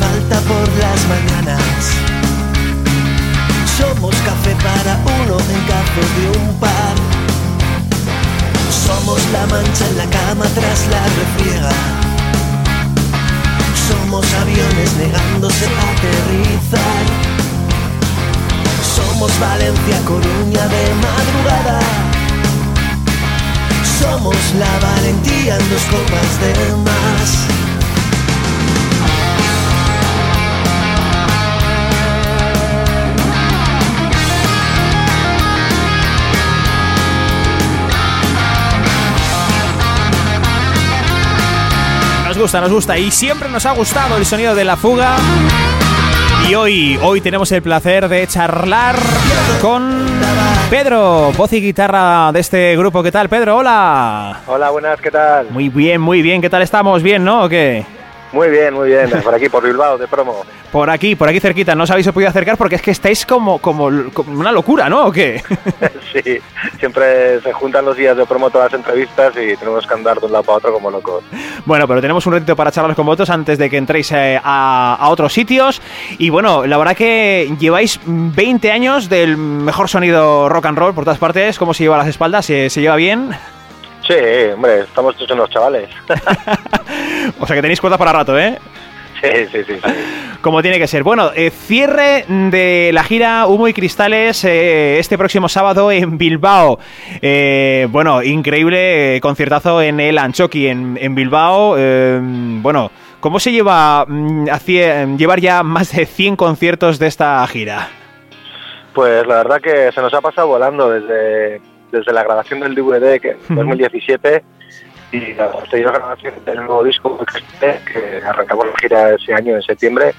[0.00, 1.80] Falta por las mañanas.
[3.76, 6.94] Somos café para uno en café de un par.
[8.86, 11.76] Somos la mancha en la cama tras la refriega.
[13.88, 17.04] Somos aviones negándose a aterrizar.
[18.96, 21.80] Somos Valencia, Coruña de madrugada.
[24.00, 26.52] Somos la valentía en dos copas de
[26.88, 27.59] más.
[42.40, 45.16] Gusta, nos gusta y siempre nos ha gustado el sonido de la fuga.
[46.48, 48.96] Y hoy, hoy tenemos el placer de charlar
[49.60, 50.06] con
[50.70, 53.02] Pedro, voz y guitarra de este grupo.
[53.02, 53.58] ¿Qué tal, Pedro?
[53.58, 54.40] Hola.
[54.46, 55.50] Hola, buenas, ¿qué tal?
[55.50, 56.40] Muy bien, muy bien.
[56.40, 57.02] ¿Qué tal estamos?
[57.02, 57.44] ¿Bien, no?
[57.44, 57.84] ¿O qué?
[58.32, 59.10] Muy bien, muy bien.
[59.24, 60.44] Por aquí, por Bilbao, de promo.
[60.70, 61.74] Por aquí, por aquí cerquita.
[61.74, 65.06] No os habéis podido acercar porque es que estáis como, como, como una locura, ¿no?
[65.06, 65.42] ¿O qué?
[66.12, 66.38] sí,
[66.78, 70.26] siempre se juntan los días de promo todas las entrevistas y tenemos que andar de
[70.26, 71.24] un lado para otro como locos.
[71.66, 74.96] Bueno, pero tenemos un ratito para charlar con vosotros antes de que entréis eh, a,
[75.00, 75.82] a otros sitios.
[76.18, 81.02] Y bueno, la verdad que lleváis 20 años del mejor sonido rock and roll por
[81.04, 81.58] todas partes.
[81.58, 82.46] ¿Cómo se lleva a las espaldas?
[82.46, 83.30] ¿Se, se lleva bien?
[84.06, 84.14] Sí,
[84.54, 85.88] hombre, estamos todos unos chavales.
[87.38, 88.58] O sea que tenéis cuerda para rato, ¿eh?
[89.20, 89.92] sí, sí, sí, sí.
[90.40, 91.02] Como tiene que ser.
[91.02, 96.78] Bueno, eh, cierre de la gira Humo y Cristales eh, este próximo sábado en Bilbao.
[97.20, 101.76] Eh, bueno, increíble eh, conciertazo en el Anchoqui en, en Bilbao.
[102.62, 102.90] Bueno,
[103.20, 107.88] ¿cómo se lleva mm, hacia- llevar ya más de 100 conciertos de esta gira?
[108.94, 111.60] Pues la verdad que se nos ha pasado volando desde,
[111.92, 114.42] desde la grabación del DVD, que en 2017,
[115.12, 117.18] y la posterior grabación del nuevo disco
[117.60, 120.14] que arrancamos la gira ese año, en septiembre.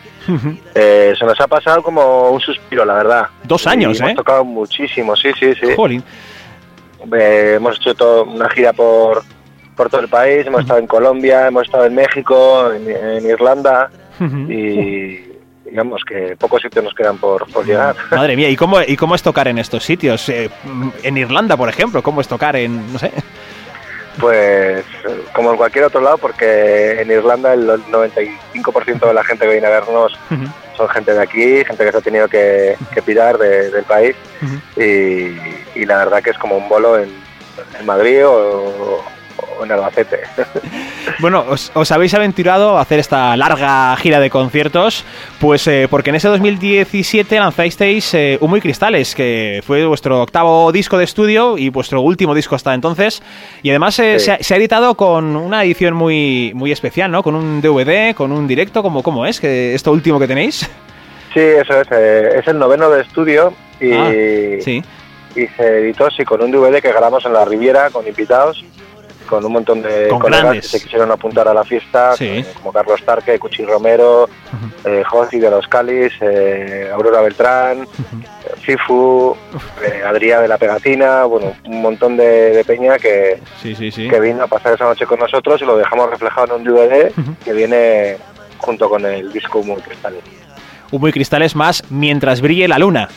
[0.75, 3.27] Eh, se nos ha pasado como un suspiro, la verdad.
[3.43, 4.15] Dos años, Y hemos ¿eh?
[4.15, 5.67] tocado muchísimo, sí, sí, sí.
[5.75, 6.03] Jolín.
[7.17, 9.23] Eh, hemos hecho todo- una gira por,
[9.75, 13.89] por todo el país, hemos estado en Colombia, hemos estado en México, en, en Irlanda
[14.49, 15.31] y
[15.65, 17.95] digamos que pocos sitios nos quedan por, por llegar.
[18.11, 20.27] Madre mía, ¿y cómo, ¿y cómo es tocar en estos sitios?
[20.29, 20.49] Eh,
[21.01, 23.11] en Irlanda, por ejemplo, ¿cómo es tocar en, no sé?
[24.19, 24.83] Pues
[25.33, 29.67] como en cualquier otro lado, porque en Irlanda el 95% de la gente que viene
[29.67, 30.13] a vernos
[30.75, 34.15] son gente de aquí, gente que se ha tenido que, que pirar de- del país.
[34.75, 35.37] Y,
[35.79, 37.09] y la verdad que es como un bolo en,
[37.79, 39.03] en Madrid o
[39.63, 40.19] en Albacete.
[41.19, 45.03] Bueno, os, os habéis aventurado a hacer esta larga gira de conciertos,
[45.39, 50.71] pues eh, porque en ese 2017 lanzasteis eh, Humo y Cristales, que fue vuestro octavo
[50.71, 53.21] disco de estudio y vuestro último disco hasta entonces.
[53.61, 54.25] Y además eh, Sí.
[54.25, 57.21] se, ha, se ha editado con una edición muy, muy especial, ¿no?
[57.23, 59.39] Con un DVD, con un directo, ¿cómo, cómo es?
[59.39, 60.59] que ¿Esto último que tenéis?
[61.33, 61.87] Sí, eso es.
[61.91, 64.11] eh, es el noveno de estudio y, Ah,
[64.61, 64.83] sí.
[65.35, 68.63] y se editó sí, con un DVD que grabamos en la Riviera con invitados,
[69.31, 70.63] con un montón de Con colegas grandes.
[70.69, 72.43] que se quisieron apuntar a la fiesta, Sí.
[72.57, 74.29] como- Carlos Tarque, Cuchi Romero,
[74.85, 77.85] eh, Josi de los Calis, eh, Aurora Beltrán, eh,
[78.59, 79.35] Fifu,
[79.83, 84.09] eh, Adrià de la Pegatina, bueno, un montón de, de peña que, Sí, sí, sí.
[84.09, 87.11] que vino a pasar esa noche con nosotros y lo dejamos reflejado en un DVD
[87.43, 88.17] que viene
[88.57, 90.15] junto con el disco Humo y Cristal.
[90.91, 93.07] Humo y Cristales más Mientras brille la luna,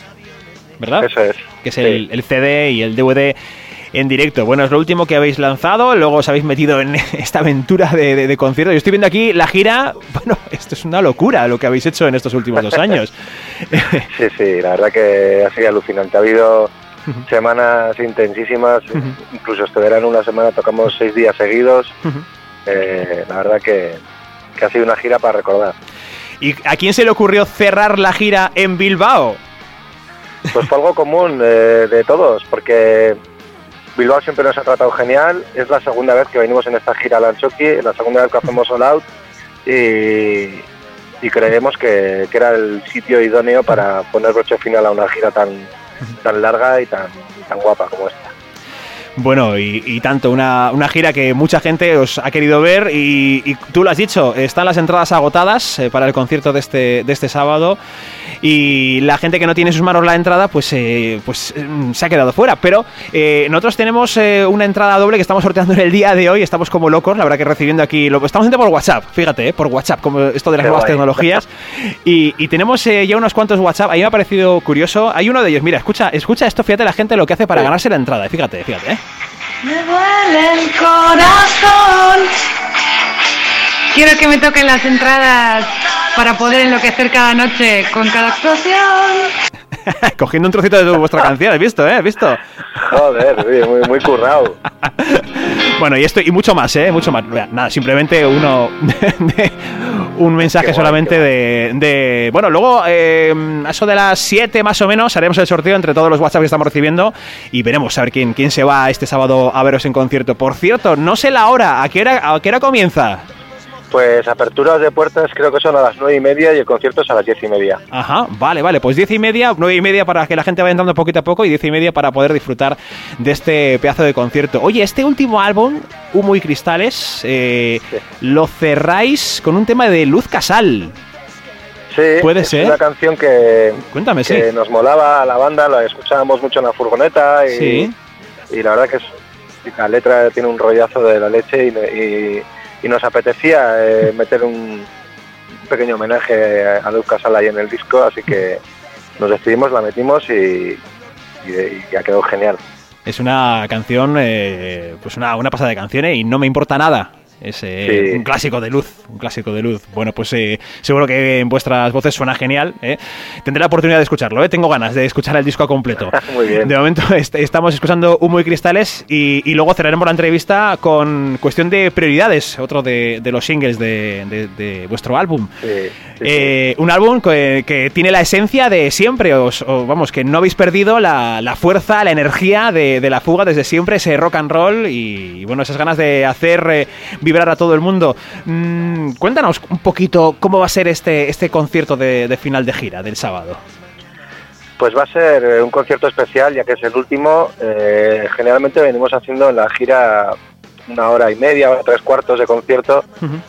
[0.78, 1.05] ¿verdad?
[1.05, 1.37] Eso es.
[1.64, 3.34] que es el CD y el DVD
[3.94, 4.44] en directo.
[4.44, 8.14] Bueno, es lo último que habéis lanzado, luego os habéis metido en esta aventura de,
[8.17, 8.73] de, de concierto.
[8.73, 12.06] Yo estoy viendo aquí la gira, bueno, esto es una locura lo que habéis hecho
[12.08, 13.12] en estos últimos dos años.
[14.17, 16.17] Sí, sí, la verdad que ha sido alucinante.
[16.17, 16.70] Ha habido
[17.29, 18.82] semanas intensísimas,
[19.32, 21.93] incluso este verano una semana tocamos seis días seguidos.
[22.67, 23.94] Eh, la verdad que,
[24.58, 25.75] que ha sido una gira para recordar.
[26.41, 29.37] ¿Y a quién se le ocurrió cerrar la gira en Bilbao?
[30.52, 33.17] Pues fue algo común eh, de todos, porque
[33.96, 35.44] Bilbao siempre nos ha tratado genial.
[35.55, 38.38] Es la segunda vez que venimos en esta gira al Anchoqui, la segunda vez que
[38.38, 39.05] hacemos All Out
[39.67, 45.67] y, creemos que, era el sitio idóneo para poner broche final a una gira tan,
[46.25, 47.08] larga y tan
[47.62, 48.44] guapa como esta.
[49.16, 53.43] Bueno, y, y tanto, una, una gira que mucha gente os ha querido ver y,
[53.44, 57.05] y tú lo has dicho, están las entradas agotadas eh, para el concierto de este,
[57.05, 57.78] de este sábado
[58.43, 61.93] y la gente que no tiene en sus manos la entrada pues, eh, pues mm,
[61.93, 62.56] se ha quedado fuera.
[62.56, 66.28] Pero eh, nosotros tenemos eh, una entrada doble que estamos sorteando en el día de
[66.28, 69.49] hoy, estamos como locos, la verdad que recibiendo aquí, lo estamos haciendo por WhatsApp, fíjate,
[69.49, 70.93] eh, por WhatsApp, como esto de las Qué nuevas guay.
[70.93, 71.49] tecnologías.
[72.05, 75.43] Y, y tenemos eh, ya unos cuantos WhatsApp, ahí me ha parecido curioso, hay uno
[75.43, 77.64] de ellos, mira, escucha, escucha esto, fíjate la gente lo que hace para Sí.
[77.64, 78.99] ganarse la entrada, fíjate, fíjate.
[79.64, 82.20] Me duele el corazón.
[83.94, 85.64] Quiero que me toquen las entradas
[86.16, 88.75] para poder enloquecer cada noche con cada actuación.
[90.19, 91.94] Cogiendo un trocito de vuestra canción, ¿has visto, eh?
[91.94, 92.37] ¿Has visto?
[92.90, 94.56] Joder, sí, muy, muy currado.
[95.81, 96.93] Bueno, y esto y mucho más, ¿eh?
[96.93, 97.25] Mucho más.
[97.50, 98.70] Nada, simplemente uno.
[99.19, 99.52] de-
[100.19, 103.34] un mensaje guay, solamente de, de- Bueno, luego, eh,
[103.66, 106.43] a eso de las 7 más o menos, haremos el sorteo entre todos los WhatsApp
[106.43, 107.12] que estamos recibiendo
[107.52, 110.34] y veremos a ver quién, quién se va este sábado a veros en concierto.
[110.34, 111.82] Por cierto, no sé la hora.
[111.82, 113.20] ¿A qué hora, a qué hora comienza?
[113.94, 117.02] Pues aperturas de puertas creo que son a las nueve y media y el concierto
[117.02, 117.79] es a las diez y media.
[117.93, 120.73] Ajá, vale, vale, pues diez y media, nueve y media para que la gente vaya
[120.73, 122.76] entrando poquito a poco y diez y media para poder disfrutar
[123.19, 124.58] de este pedazo de concierto.
[124.61, 125.79] Oye, este último álbum,
[126.12, 127.96] Humo y Cristales, eh, Sí.
[128.23, 130.91] lo cerráis con un tema de Luz Casal.
[131.94, 132.67] Sí, ¿Puede es ser?
[132.67, 134.35] una canción que, Cuéntame, sí.
[134.52, 137.94] nos molaba a la banda, la escuchábamos mucho en la furgoneta y, Sí.
[138.50, 139.05] y la verdad que es,
[139.79, 142.43] la letra tiene un rollazo de la leche y, y-
[142.84, 144.84] y nos apetecía eh, meter un,
[145.69, 148.58] pequeño homenaje a Luz Casal ahí en el disco, así que
[149.19, 150.78] nos decidimos, la metimos y,
[151.46, 152.56] y- y ha quedado genial.
[153.04, 157.10] Es una canción, eh, pues una, una pasada de canciones y no me importa nada.
[157.40, 158.16] Es eh, Sí.
[158.16, 159.82] un clásico de luz, un clásico de luz.
[159.94, 162.75] Bueno, pues eh, seguro que en vuestras voces suena genial.
[162.82, 162.96] ¿eh?
[163.44, 164.48] Tendré la oportunidad de escucharlo, ¿eh?
[164.48, 166.10] tengo ganas de escuchar el disco completo.
[166.34, 166.69] Muy bien.
[166.69, 171.38] De momento est- estamos escuchando Humo y Cristales y, y luego cerraremos la entrevista con
[171.40, 175.48] cuestión de prioridades, otro de, de los singles de, de- de vuestro álbum.
[175.60, 175.69] Sí,
[176.19, 176.75] sí, sí.
[176.78, 180.54] Un álbum que, que tiene la esencia de siempre, os, o vamos, que no habéis
[180.54, 184.86] perdido la, la fuerza, la energía de, la fuga desde siempre, ese rock and roll
[184.86, 186.88] y, y, bueno, esas ganas de hacer
[187.25, 188.15] vibrar a todo el mundo.
[188.44, 192.73] Mm, cuéntanos un poquito cómo va a ser este, este concierto de, de final de
[192.73, 193.56] gira del sábado.
[194.79, 197.50] Pues va a ser eh, un concierto especial, ya que es el último.
[197.61, 200.35] Eh, generalmente venimos haciendo en la gira
[200.88, 203.05] una hora y media, o tres cuartos de concierto,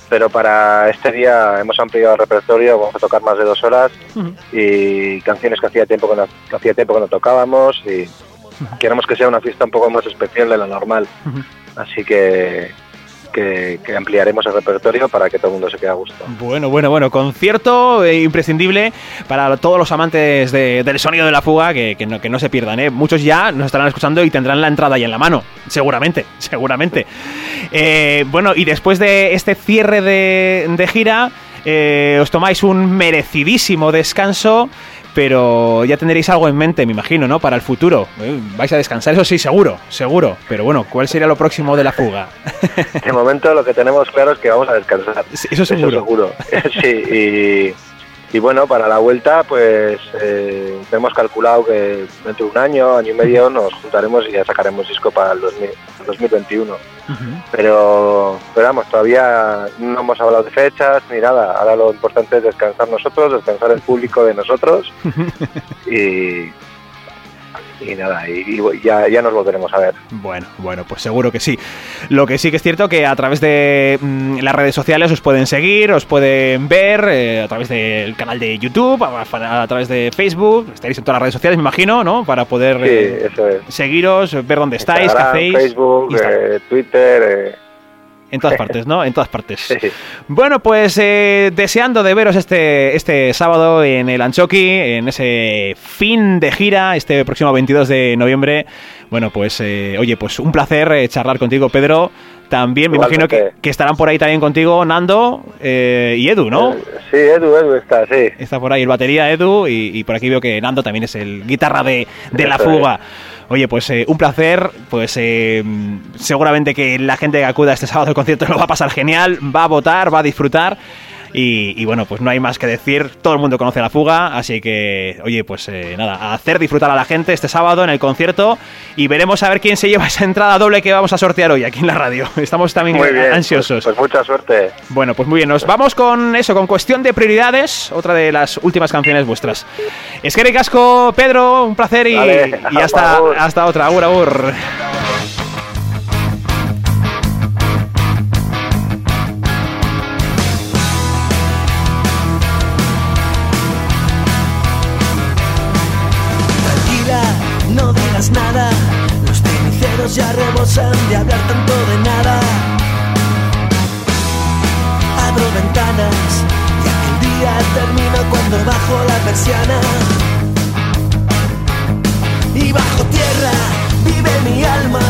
[0.10, 3.92] pero para este día hemos ampliado el repertorio, vamos a tocar más de dos horas
[4.52, 8.08] y canciones que hacía tiempo que no, que hacía tiempo que no tocábamos y
[8.80, 11.08] queremos que sea una fiesta un poco más especial de la normal.
[11.76, 12.72] Así que,
[13.36, 16.16] que, ampliaremos el repertorio para que todo el mundo se quede a gusto.
[16.40, 18.94] Bueno, bueno, bueno, concierto eh, imprescindible
[19.28, 22.50] para todos los amantes de- del sonido de la fuga, que, no, que no se
[22.50, 22.90] pierdan, ¿eh?
[22.90, 27.06] Muchos ya nos estarán escuchando y tendrán la entrada ahí en la mano, seguramente, seguramente.
[27.72, 31.32] Eh, bueno, y después de este cierre de, de gira,
[31.66, 34.70] eh, os tomáis un merecidísimo descanso,
[35.16, 37.40] pero ya tendréis algo en mente, me imagino, ¿no?
[37.40, 38.08] Para el futuro.
[38.20, 40.38] Eh, vais a descansar, eso sí, seguro, seguro.
[40.50, 42.28] Pero bueno, ¿cuál sería lo próximo de la fuga?
[43.04, 45.24] De momento lo que tenemos claro es que vamos a descansar.
[45.34, 45.92] Sí, eso seguro.
[45.92, 46.34] seguro.
[46.82, 47.76] sí, y,
[48.36, 53.12] y bueno, para la vuelta, pues eh, hemos calculado que dentro de un año, año
[53.12, 55.70] y medio, nos juntaremos y ya sacaremos disco para el, 2000
[56.02, 56.74] el 2021.
[56.74, 57.24] Ujú.
[57.54, 61.58] Pero, pero vamos, todavía no hemos hablado de fechas ni nada.
[61.58, 64.92] Ahora lo importante es descansar nosotros, descansar el público de nosotros
[65.88, 66.52] y,
[67.82, 69.94] y nada, y, y ya, ya nos volveremos a ver.
[70.12, 71.58] Bueno, bueno, pues seguro que sí.
[72.10, 75.22] Lo que sí que es cierto que a través de mm, las redes sociales os
[75.22, 79.22] pueden seguir, os pueden ver, eh, a través del canal de YouTube, a,
[79.62, 82.24] a través de Facebook, estaréis en todas las redes sociales, me imagino, ¿no?
[82.26, 83.30] Para poder Sí, eh,
[83.68, 83.74] es.
[83.74, 85.54] seguiros, ver dónde estáis, qué hacéis.
[85.56, 87.65] Facebook, eh, Twitter.
[88.32, 89.04] En todas partes, ¿no?
[89.04, 89.60] En todas partes.
[89.62, 89.78] sí.
[90.28, 96.40] Bueno, pues eh, deseando de veros este, este sábado en el Anchoqui, en ese fin
[96.40, 98.66] de gira, este próximo 22 de noviembre.
[99.10, 102.12] Bueno, pues eh, oye, pues un placer eh, charlar contigo, Pedro.
[102.50, 106.74] También me imagino que, que estarán por ahí también contigo Nando eh, y Edu, ¿no?
[106.74, 106.78] Eh,
[107.10, 108.30] Sí, Edu, Edu está, sí.
[108.38, 111.16] Está por ahí el batería Edu y, y por aquí veo que Nando también es
[111.16, 113.00] el guitarra de, de la fuga.
[113.48, 115.64] Oye, pues eh, un placer, pues eh,
[116.16, 119.38] seguramente que la gente que acuda este sábado al concierto lo va a pasar genial,
[119.56, 120.78] va a votar, va a disfrutar
[121.38, 124.62] Y, bueno, pues no hay más que decir, todo el mundo conoce la fuga, así
[124.62, 128.00] que, oye, pues eh, nada, a hacer disfrutar a la gente este sábado en el
[128.00, 128.58] concierto
[128.96, 131.66] y veremos a ver quién se lleva esa entrada doble que vamos a sortear hoy
[131.66, 132.28] aquí en la radio.
[132.38, 132.98] Estamos también
[133.34, 133.84] ansiosos.
[133.84, 134.72] Pues, pues, mucha suerte.
[134.90, 138.58] Bueno, pues muy bien, nos vamos con eso, con cuestión de prioridades, otra de las
[138.58, 139.66] últimas canciones vuestras.
[140.24, 143.88] Es que casco, Pedro, un placer y, hasta, hasta otra.
[143.88, 144.54] Agur, agur.
[158.16, 158.70] Nada.
[159.28, 162.40] Los ceniceros ya rebosan de hablar tanto de nada.
[165.28, 166.30] Abro ventanas
[166.84, 169.80] y aquel día termino cuando bajo la persiana.
[172.54, 173.52] Y bajo tierra
[174.06, 175.06] vive mi alma.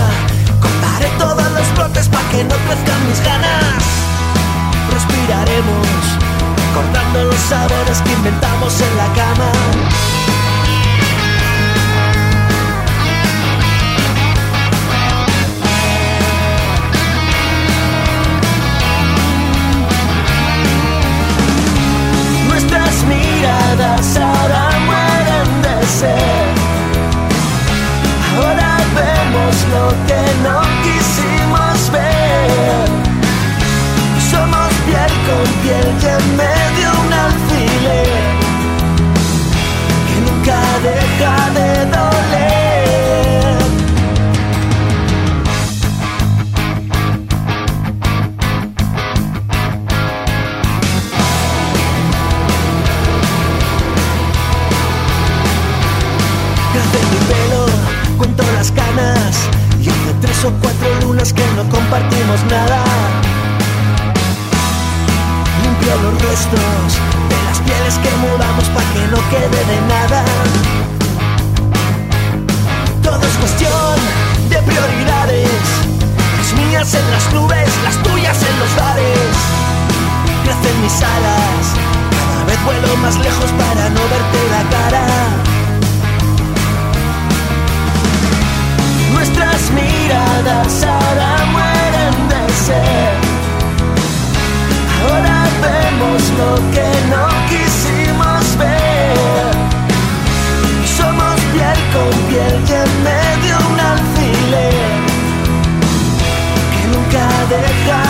[0.59, 3.83] Cortaré todos los brotes para que no crezcan mis ganas.
[4.91, 5.87] Respiraremos,
[6.73, 10.14] cortando los sabores que inventamos en la cama.
[29.75, 32.87] Lo que no quisimos ver.
[34.31, 38.23] Somos piel con piel que en medio un alfiler
[40.07, 42.55] que nunca deja de doler.
[56.73, 56.99] Y hace
[60.21, 62.83] tres o cuatro lunas que no compartimos nada.
[65.63, 66.89] Limpio los restos
[67.29, 70.23] de las pieles que mudamos para que no quede de nada.
[73.03, 73.95] Todo es cuestión
[74.49, 75.49] de prioridades.
[76.37, 79.35] Las mías en las nubes, las tuyas en los bares.
[80.43, 81.65] Crecen mis alas,
[82.11, 85.54] cada vez vuelo más lejos para no verte la cara.
[89.27, 93.13] nuestras miradas ahora mueren de ser.
[95.01, 99.51] Ahora vemos lo que no quisimos ver.
[100.97, 104.95] Somos piel con piel y en medio un alfiler
[106.71, 108.04] que nunca deja